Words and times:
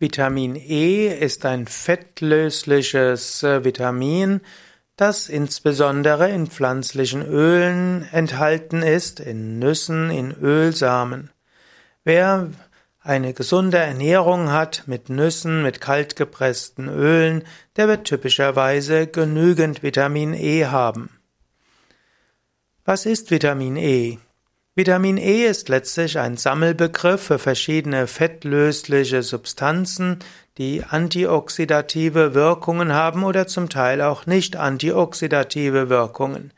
Vitamin 0.00 0.54
E 0.54 1.08
ist 1.08 1.44
ein 1.44 1.66
fettlösliches 1.66 3.42
äh, 3.42 3.64
Vitamin, 3.64 4.40
das 4.94 5.28
insbesondere 5.28 6.30
in 6.30 6.46
pflanzlichen 6.46 7.22
Ölen 7.22 8.06
enthalten 8.12 8.82
ist, 8.82 9.18
in 9.18 9.58
Nüssen, 9.58 10.10
in 10.10 10.32
Ölsamen. 10.32 11.30
Wer 12.04 12.50
eine 13.00 13.32
gesunde 13.32 13.78
Ernährung 13.78 14.52
hat 14.52 14.84
mit 14.86 15.08
Nüssen, 15.08 15.62
mit 15.62 15.80
kaltgepressten 15.80 16.88
Ölen, 16.88 17.42
der 17.76 17.88
wird 17.88 18.04
typischerweise 18.04 19.08
genügend 19.08 19.82
Vitamin 19.82 20.32
E 20.32 20.66
haben. 20.66 21.10
Was 22.84 23.04
ist 23.04 23.30
Vitamin 23.30 23.76
E? 23.76 24.18
Vitamin 24.78 25.16
E 25.16 25.44
ist 25.44 25.68
letztlich 25.68 26.20
ein 26.20 26.36
Sammelbegriff 26.36 27.20
für 27.20 27.40
verschiedene 27.40 28.06
fettlösliche 28.06 29.24
Substanzen, 29.24 30.20
die 30.56 30.84
antioxidative 30.88 32.32
Wirkungen 32.32 32.92
haben 32.92 33.24
oder 33.24 33.48
zum 33.48 33.70
Teil 33.70 34.00
auch 34.00 34.26
nicht 34.26 34.54
antioxidative 34.54 35.88
Wirkungen. 35.88 36.52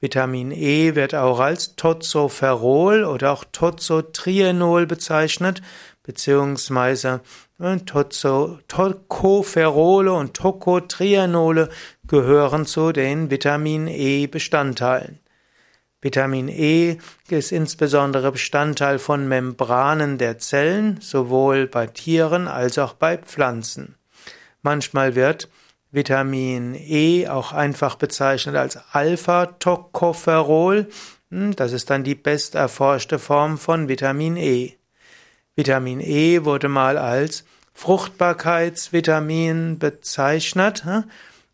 Vitamin 0.00 0.50
E 0.50 0.94
wird 0.94 1.14
auch 1.14 1.40
als 1.40 1.76
Tozoferol 1.76 3.04
oder 3.04 3.32
auch 3.32 3.44
Tozotrienol 3.52 4.86
bezeichnet, 4.86 5.60
beziehungsweise 6.02 7.20
äh, 7.60 7.76
Tozo, 7.80 8.60
Tocopherole 8.68 10.14
und 10.14 10.32
Tocotrienole 10.32 11.68
gehören 12.06 12.64
zu 12.64 12.92
den 12.92 13.30
Vitamin 13.30 13.88
E 13.88 14.26
Bestandteilen. 14.26 15.20
Vitamin 16.00 16.48
E 16.48 16.98
ist 17.28 17.50
insbesondere 17.50 18.30
Bestandteil 18.30 19.00
von 19.00 19.26
Membranen 19.26 20.16
der 20.16 20.38
Zellen, 20.38 21.00
sowohl 21.00 21.66
bei 21.66 21.88
Tieren 21.88 22.46
als 22.46 22.78
auch 22.78 22.92
bei 22.92 23.18
Pflanzen. 23.18 23.96
Manchmal 24.62 25.16
wird 25.16 25.48
Vitamin 25.90 26.76
E 26.76 27.26
auch 27.26 27.52
einfach 27.52 27.96
bezeichnet 27.96 28.54
als 28.54 28.78
Alpha-Tocopherol. 28.92 30.86
Hm, 31.30 31.56
das 31.56 31.72
ist 31.72 31.90
dann 31.90 32.04
die 32.04 32.14
besterforschte 32.14 33.18
Form 33.18 33.58
von 33.58 33.88
Vitamin 33.88 34.36
E. 34.36 34.74
Vitamin 35.56 36.00
E 36.00 36.44
wurde 36.44 36.68
mal 36.68 36.96
als 36.96 37.42
Fruchtbarkeitsvitamin 37.74 39.80
bezeichnet. 39.80 40.84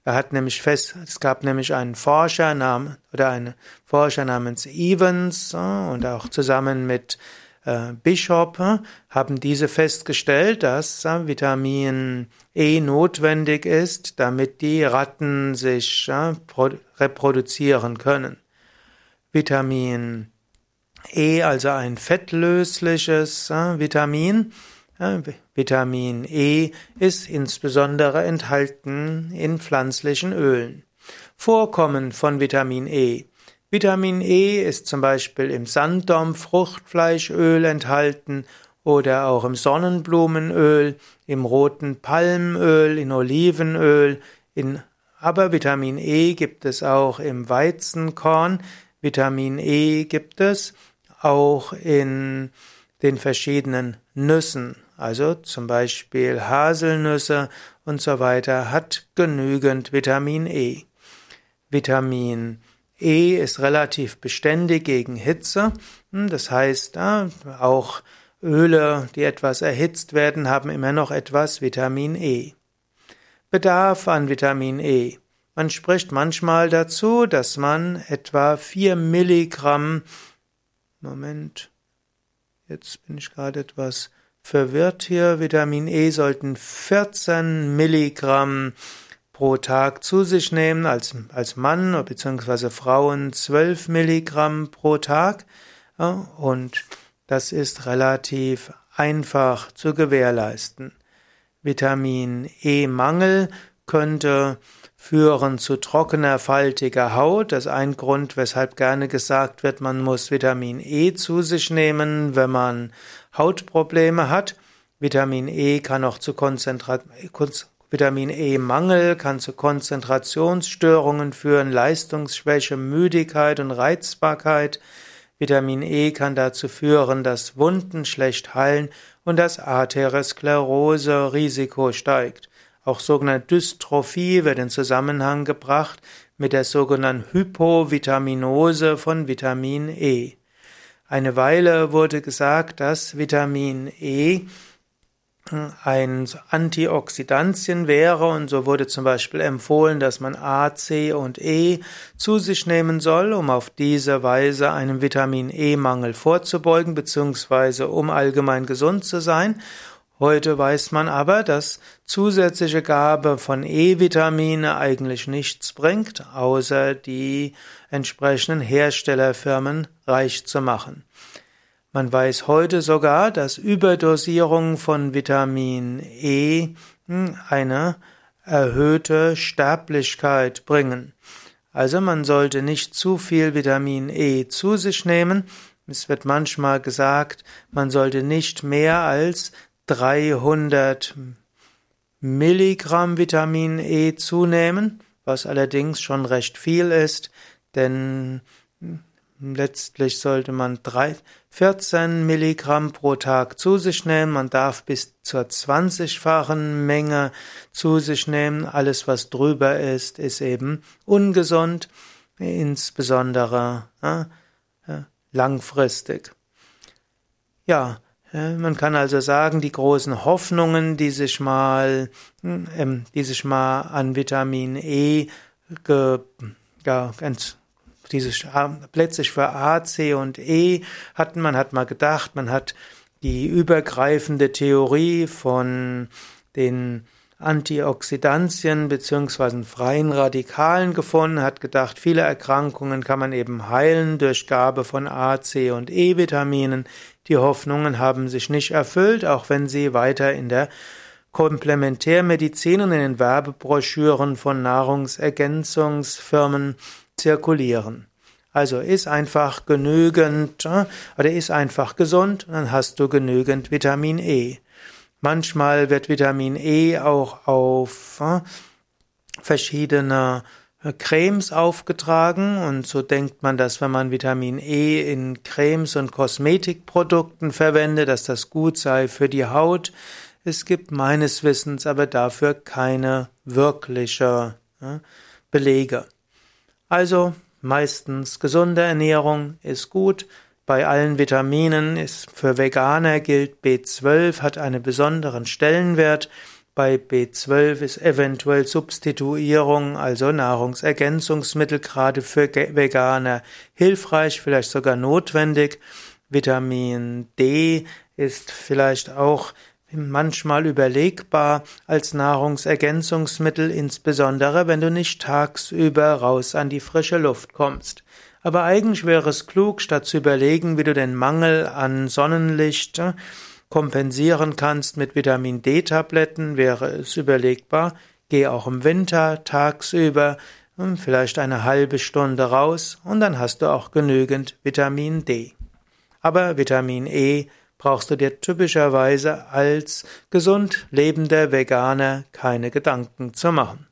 Er 0.05 0.15
hat 0.15 0.35
nämlich 0.35 0.61
fest, 0.61 0.95
es 1.03 1.19
gab 1.19 1.45
nämlich 1.45 1.75
einen 1.75 1.95
Forscher 1.95 2.55
namen, 2.55 2.99
oder 3.13 3.31
einen 3.31 3.55
Forscher 3.87 4.27
namens 4.27 4.67
Evans 4.67 5.55
äh, 5.55 5.57
und 5.57 6.05
auch 6.05 6.29
zusammen 6.29 6.87
mit 6.87 7.17
äh, 7.65 7.95
Bishop 8.03 8.61
äh, 8.61 8.79
haben 9.09 9.41
diese 9.41 9.67
festgestellt, 9.67 10.63
dass 10.63 11.05
Vitamin 11.05 12.27
E 12.55 12.81
notwendig 12.81 13.65
ist, 13.65 14.21
damit 14.21 14.61
die 14.61 14.85
Ratten 14.85 15.55
sich 15.55 16.11
reproduzieren 16.99 17.97
können. 17.97 18.37
Vitamin 19.33 20.31
E, 21.13 21.43
also 21.43 21.71
ein 21.71 21.97
fettlösliches 21.97 23.51
Vitamin, 23.51 24.53
Vitamin 25.55 26.25
E 26.25 26.71
ist 27.01 27.29
insbesondere 27.29 28.23
enthalten 28.23 29.33
in 29.35 29.59
pflanzlichen 29.59 30.33
Ölen. 30.33 30.85
Vorkommen 31.37 32.13
von 32.13 32.39
Vitamin 32.39 32.87
E. 32.87 33.25
Vitamin 33.71 34.21
E 34.21 34.63
ist 34.63 34.87
zum 34.87 35.01
Beispiel 35.01 35.51
im 35.51 35.67
Sanddorn 35.67 36.37
Fruchtfleischöl 36.37 37.65
enthalten 37.65 38.45
oder 38.85 39.27
auch 39.27 39.45
im 39.45 39.57
Sonnenblumenöl, 39.57 40.97
im 41.27 41.45
roten 41.45 41.97
Palmöl, 42.01 42.97
in 42.97 43.11
Olivenöl, 43.11 44.21
in 44.55 44.81
aber 45.19 45.51
Vitamin 45.51 45.99
E 45.99 46.35
gibt 46.35 46.65
es 46.67 46.85
auch 46.85 47.19
im 47.19 47.49
Weizenkorn, 47.49 48.63
Vitamin 49.01 49.59
E 49.59 50.05
gibt 50.05 50.41
es 50.41 50.75
auch 51.21 51.73
in 51.73 52.51
den 53.03 53.19
verschiedenen 53.19 53.97
Nüssen 54.15 54.77
also 54.97 55.35
zum 55.35 55.67
Beispiel 55.67 56.41
Haselnüsse 56.41 57.49
und 57.85 58.01
so 58.01 58.19
weiter, 58.19 58.71
hat 58.71 59.07
genügend 59.15 59.93
Vitamin 59.93 60.47
E. 60.47 60.85
Vitamin 61.71 62.61
E 63.01 63.37
ist 63.37 63.61
relativ 63.61 64.19
beständig 64.19 64.85
gegen 64.85 65.17
Hitze. 65.17 65.73
Hm, 66.13 66.29
das 66.29 66.51
heißt, 66.51 66.97
auch 66.99 68.03
Öle, 68.43 69.09
die 69.15 69.25
etwas 69.25 69.63
erhitzt 69.63 70.13
werden, 70.13 70.49
haben 70.49 70.71
immer 70.71 70.93
noch 70.93 71.11
etwas 71.11 71.61
Vitamin 71.61 72.15
E. 72.15 72.55
Bedarf 73.51 74.09
an 74.09 74.29
Vitamin 74.29 74.81
E. 74.81 75.19
Man 75.55 75.71
spricht 75.71 76.13
manchmal 76.13 76.69
dazu, 76.69 77.27
dass 77.27 77.57
man 77.57 78.03
etwa 78.09 78.57
4 78.57 78.97
Milligramm 78.97 80.03
Moment, 81.05 81.71
jetzt 82.67 83.07
bin 83.07 83.19
ich 83.19 83.31
gerade 83.31 83.61
etwas 83.61 84.11
verwirrt 84.45 85.03
hier. 85.03 85.41
Vitamin 85.41 85.89
E 85.89 86.11
sollten 86.11 86.55
14 86.55 87.75
Milligramm 87.75 88.75
pro 89.33 89.57
Tag 89.57 90.05
zu 90.05 90.23
sich 90.23 90.53
nehmen, 90.53 90.87
als, 90.87 91.17
als 91.33 91.57
Mann 91.57 92.05
bzw. 92.05 92.71
Frauen 92.71 93.33
12 93.33 93.89
Milligramm 93.89 94.71
pro 94.71 94.99
Tag. 94.99 95.47
Und 96.37 96.85
das 97.27 97.51
ist 97.51 97.87
relativ 97.87 98.73
einfach 98.95 99.73
zu 99.73 99.95
gewährleisten. 99.95 100.93
Vitamin 101.63 102.51
E-Mangel 102.61 103.49
könnte 103.87 104.59
führen 105.05 105.59
zu 105.59 105.77
trockener, 105.77 106.39
faltiger 106.39 107.15
Haut. 107.15 107.53
Das 107.53 107.67
ist 107.67 107.71
ein 107.71 107.95
Grund, 107.97 108.39
weshalb 108.39 108.77
gerne 108.77 109.07
gesagt 109.07 109.63
wird, 109.63 109.83
man 109.83 110.01
muss 110.01 110.31
Vitamin 110.31 110.81
E 110.81 111.13
zu 111.13 111.43
sich 111.43 111.69
nehmen, 111.69 112.35
wenn 112.37 112.51
man 112.51 112.93
Hautprobleme 113.37 114.31
hat. 114.31 114.55
Vitamin 115.01 115.49
E 115.49 115.81
kann 115.81 116.05
auch 116.05 116.19
zu 116.19 116.35
Konzentra 116.35 117.01
Vitamin 117.91 118.31
E-Mangel 118.31 119.15
kann 119.15 119.39
zu 119.39 119.53
Konzentrationsstörungen 119.53 121.33
führen, 121.33 121.71
Leistungsschwäche, 121.71 122.77
Müdigkeit 122.77 123.61
und 123.61 123.71
Reizbarkeit. 123.71 124.81
Vitamin 125.39 125.83
E 125.83 126.11
kann 126.11 126.35
dazu 126.35 126.67
führen, 126.67 127.23
dass 127.23 127.57
Wunden 127.57 128.05
schlecht 128.05 128.57
heilen 128.57 128.89
und 129.25 129.37
das 129.37 129.61
Arteriosklerose-Risiko 129.61 131.93
steigt. 131.93 132.49
Auch 132.85 132.99
sogenannte 132.99 133.47
Dystrophie 133.47 134.45
wird 134.45 134.59
in 134.59 134.71
Zusammenhang 134.71 135.45
gebracht 135.45 136.01
mit 136.37 136.53
der 136.53 136.65
sogenannten 136.65 137.33
Hypovitaminose 137.33 138.97
von 138.97 139.29
Vitamin 139.29 139.89
E. 139.89 140.33
Eine 141.07 141.37
Weile 141.37 141.93
wurde 141.93 142.23
gesagt, 142.23 142.81
dass 142.81 143.19
Vitamin 143.19 143.93
E 144.01 144.47
ein 145.85 146.27
Antioxidantien 146.49 147.87
wäre 147.87 148.27
und 148.29 148.49
so 148.49 148.65
wurde 148.65 148.87
zum 148.87 149.05
Beispiel 149.05 149.43
empfohlen, 149.43 150.01
dass 150.01 150.19
man 150.19 150.35
A, 150.35 150.75
C 150.75 151.13
und 151.13 151.39
E 151.39 151.81
zu 152.17 152.39
sich 152.39 152.67
nehmen 152.67 153.01
soll, 153.01 153.35
um 153.35 153.51
auf 153.51 153.69
diese 153.69 154.23
Weise 154.23 154.73
einem 154.73 155.03
Vitamin 155.03 155.51
E-Mangel 155.53 156.15
vorzubeugen, 156.15 156.95
beziehungsweise 156.95 157.89
um 157.89 158.09
allgemein 158.09 158.65
gesund 158.65 159.05
zu 159.05 159.21
sein. 159.21 159.61
Heute 160.19 160.57
weiß 160.57 160.93
man 160.93 161.09
aber, 161.09 161.43
dass 161.43 161.81
zusätzliche 162.07 162.81
Gabe 162.81 163.37
von 163.37 163.65
E-Vitamine 163.65 164.79
eigentlich 164.79 165.27
nichts 165.27 165.75
bringt, 165.75 166.25
außer 166.35 166.95
die 166.95 167.55
entsprechenden 167.91 168.63
Herstellerfirmen 168.63 169.89
reich 170.07 170.47
zu 170.47 170.61
machen. 170.61 171.05
Man 171.93 172.13
weiß 172.13 172.49
heute 172.49 172.83
sogar, 172.83 173.31
dass 173.31 173.57
Überdosierungen 173.57 174.77
von 174.77 175.15
Vitamin 175.15 176.01
E 176.01 176.75
hm, 177.07 177.37
eine 177.49 177.97
erhöhte 178.45 179.37
Sterblichkeit 179.37 180.67
bringen. 180.67 181.13
Also 181.73 182.01
man 182.01 182.25
sollte 182.25 182.63
nicht 182.63 182.95
zu 182.95 183.19
viel 183.19 183.55
Vitamin 183.55 184.09
E 184.09 184.49
zu 184.49 184.77
sich 184.77 185.05
nehmen. 185.05 185.45
Es 185.87 186.09
wird 186.09 186.25
manchmal 186.25 186.81
gesagt, 186.81 187.45
man 187.71 187.91
sollte 187.91 188.23
nicht 188.23 188.63
mehr 188.63 188.99
als 189.01 189.53
300 189.87 191.15
Milligramm 192.21 193.19
Vitamin 193.19 193.79
E 193.79 194.15
zunehmen, 194.15 195.01
was 195.25 195.47
allerdings 195.47 196.01
schon 196.01 196.25
recht 196.27 196.59
viel 196.59 196.91
ist, 196.91 197.31
denn 197.75 198.41
letztlich 199.41 200.21
sollte 200.21 200.53
man 200.53 200.79
14 201.51 202.27
Milligramm 202.27 202.93
pro 202.93 203.17
Tag 203.17 203.59
zu 203.59 203.79
sich 203.79 204.05
nehmen. 204.05 204.33
Man 204.33 204.51
darf 204.51 204.85
bis 204.85 205.15
zur 205.23 205.43
20-fachen 205.43 206.87
Menge 206.87 207.33
zu 207.73 207.99
sich 207.99 208.27
nehmen. 208.27 208.67
Alles, 208.67 209.07
was 209.09 209.31
drüber 209.31 209.79
ist, 209.79 210.19
ist 210.19 210.41
eben 210.41 210.83
ungesund, 211.05 211.89
insbesondere 212.39 213.89
äh, 214.03 214.25
langfristig. 215.33 216.33
Ja, 217.67 218.01
Man 218.33 218.77
kann 218.77 218.97
also 218.97 219.21
sagen, 219.21 219.61
die 219.61 219.71
großen 219.71 220.25
Hoffnungen, 220.25 220.97
die 220.97 221.11
sich 221.11 221.39
mal, 221.39 222.11
hm, 222.43 223.05
die 223.15 223.23
sich 223.23 223.45
mal 223.45 223.83
an 223.83 224.17
Vitamin 224.17 224.75
E 224.75 225.29
ge, 225.85 226.19
ja, 226.85 227.13
dieses 228.13 228.47
plötzlich 228.93 229.31
für 229.31 229.51
A, 229.51 229.83
C 229.85 230.15
und 230.15 230.39
E 230.39 230.83
hatten, 231.15 231.41
man 231.41 231.57
hat 231.57 231.73
mal 231.73 231.85
gedacht, 231.85 232.35
man 232.35 232.51
hat 232.51 232.75
die 233.23 233.47
übergreifende 233.47 234.53
Theorie 234.53 235.27
von 235.27 236.09
den 236.57 237.07
Antioxidantien 237.39 238.89
beziehungsweise 238.89 239.63
freien 239.65 240.13
Radikalen 240.13 240.95
gefunden, 240.95 241.43
hat 241.43 241.61
gedacht, 241.61 241.99
viele 241.99 242.23
Erkrankungen 242.23 243.03
kann 243.03 243.19
man 243.19 243.33
eben 243.33 243.69
heilen 243.69 244.19
durch 244.19 244.47
Gabe 244.47 244.85
von 244.85 245.09
A, 245.09 245.41
C 245.41 245.71
und 245.71 245.91
E-Vitaminen. 245.91 246.85
Die 247.29 247.37
Hoffnungen 247.37 247.99
haben 247.99 248.29
sich 248.29 248.51
nicht 248.51 248.71
erfüllt, 248.71 249.25
auch 249.25 249.51
wenn 249.51 249.67
sie 249.69 249.95
weiter 249.95 250.33
in 250.33 250.49
der 250.49 250.69
Komplementärmedizin 251.33 252.81
und 252.81 252.93
in 252.93 253.01
den 253.01 253.19
Werbebroschüren 253.19 254.37
von 254.37 254.63
Nahrungsergänzungsfirmen 254.63 256.77
zirkulieren. 257.17 258.07
Also 258.55 258.79
ist 258.79 259.09
einfach 259.09 259.67
genügend 259.67 260.65
äh, 260.65 260.87
oder 261.19 261.31
ist 261.31 261.51
einfach 261.51 261.97
gesund, 261.97 262.47
dann 262.49 262.71
hast 262.71 263.01
du 263.01 263.09
genügend 263.09 263.73
Vitamin 263.73 264.19
E. 264.19 264.59
Manchmal 265.21 265.91
wird 265.91 266.09
Vitamin 266.09 266.55
E 266.55 266.99
auch 267.01 267.49
auf 267.49 268.21
äh, 268.21 268.41
verschiedene 269.43 270.45
äh, 270.85 270.93
Cremes 270.93 271.51
aufgetragen 271.51 272.59
und 272.59 272.87
so 272.87 273.03
denkt 273.03 273.43
man, 273.43 273.57
dass 273.57 273.81
wenn 273.81 273.91
man 273.91 274.13
Vitamin 274.13 274.61
E 274.61 275.11
in 275.13 275.43
Cremes 275.43 275.97
und 275.97 276.13
Kosmetikprodukten 276.13 277.51
verwendet, 277.51 278.09
dass 278.09 278.23
das 278.23 278.51
gut 278.51 278.79
sei 278.79 279.09
für 279.09 279.29
die 279.29 279.47
Haut. 279.47 279.93
Es 280.45 280.65
gibt 280.65 280.93
meines 280.93 281.43
Wissens 281.43 281.89
aber 281.89 282.07
dafür 282.07 282.55
keine 282.55 283.31
wirkliche 283.45 284.55
Belege. 285.51 286.05
Also 286.95 287.35
meistens 287.61 288.39
gesunde 288.39 288.83
Ernährung 288.83 289.59
ist 289.65 289.91
gut, 289.91 290.29
bei 290.65 290.87
allen 290.87 291.19
Vitaminen 291.19 291.97
ist 291.97 292.31
für 292.31 292.57
Veganer 292.57 293.19
gilt 293.19 293.65
B12 293.65 294.43
hat 294.43 294.59
einen 294.59 294.81
besonderen 294.81 295.45
Stellenwert. 295.45 296.31
Bei 296.77 296.95
B12 296.95 297.81
ist 297.81 298.01
eventuell 298.01 298.69
Substituierung, 298.69 299.97
also 299.97 300.31
Nahrungsergänzungsmittel 300.31 301.81
gerade 301.81 302.23
für 302.23 302.49
Veganer 302.55 303.43
hilfreich, 303.73 304.41
vielleicht 304.41 304.71
sogar 304.71 304.95
notwendig. 304.95 305.81
Vitamin 306.29 307.27
D 307.41 307.87
ist 308.17 308.53
vielleicht 308.53 309.11
auch 309.11 309.53
manchmal 309.95 310.67
überlegbar 310.67 311.63
als 311.87 312.15
Nahrungsergänzungsmittel, 312.15 313.71
insbesondere 313.71 314.67
wenn 314.67 314.81
du 314.81 314.91
nicht 314.91 315.23
tagsüber 315.23 316.15
raus 316.15 316.55
an 316.55 316.69
die 316.69 316.81
frische 316.81 317.19
Luft 317.19 317.53
kommst. 317.53 318.05
Aber 318.43 318.65
eigentlich 318.65 319.07
wäre 319.07 319.31
es 319.31 319.47
klug, 319.47 319.81
statt 319.81 320.05
zu 320.05 320.19
überlegen, 320.19 320.77
wie 320.77 320.85
du 320.85 320.93
den 320.93 321.15
Mangel 321.15 321.67
an 321.67 322.09
Sonnenlicht 322.09 322.99
äh, 322.99 323.15
kompensieren 323.71 324.55
kannst 324.57 324.97
mit 324.97 325.15
Vitamin 325.15 325.63
D-Tabletten, 325.63 326.57
wäre 326.57 326.87
es 326.89 327.17
überlegbar, 327.17 327.95
geh 328.29 328.47
auch 328.47 328.67
im 328.67 328.85
Winter 328.85 329.43
tagsüber 329.45 330.37
hm, 330.77 330.97
vielleicht 330.97 331.39
eine 331.39 331.65
halbe 331.65 331.99
Stunde 331.99 332.45
raus 332.45 332.99
und 333.05 333.21
dann 333.21 333.39
hast 333.39 333.63
du 333.63 333.73
auch 333.73 333.93
genügend 333.93 334.59
Vitamin 334.63 335.25
D. 335.25 335.55
Aber 336.21 336.57
Vitamin 336.57 337.07
E 337.07 337.47
brauchst 337.85 338.11
du 338.11 338.17
dir 338.17 338.41
typischerweise 338.41 339.49
als 339.49 340.07
gesund 340.31 340.87
lebender 340.91 341.53
Veganer 341.53 342.25
keine 342.33 342.71
Gedanken 342.71 343.35
zu 343.35 343.53
machen. 343.53 343.87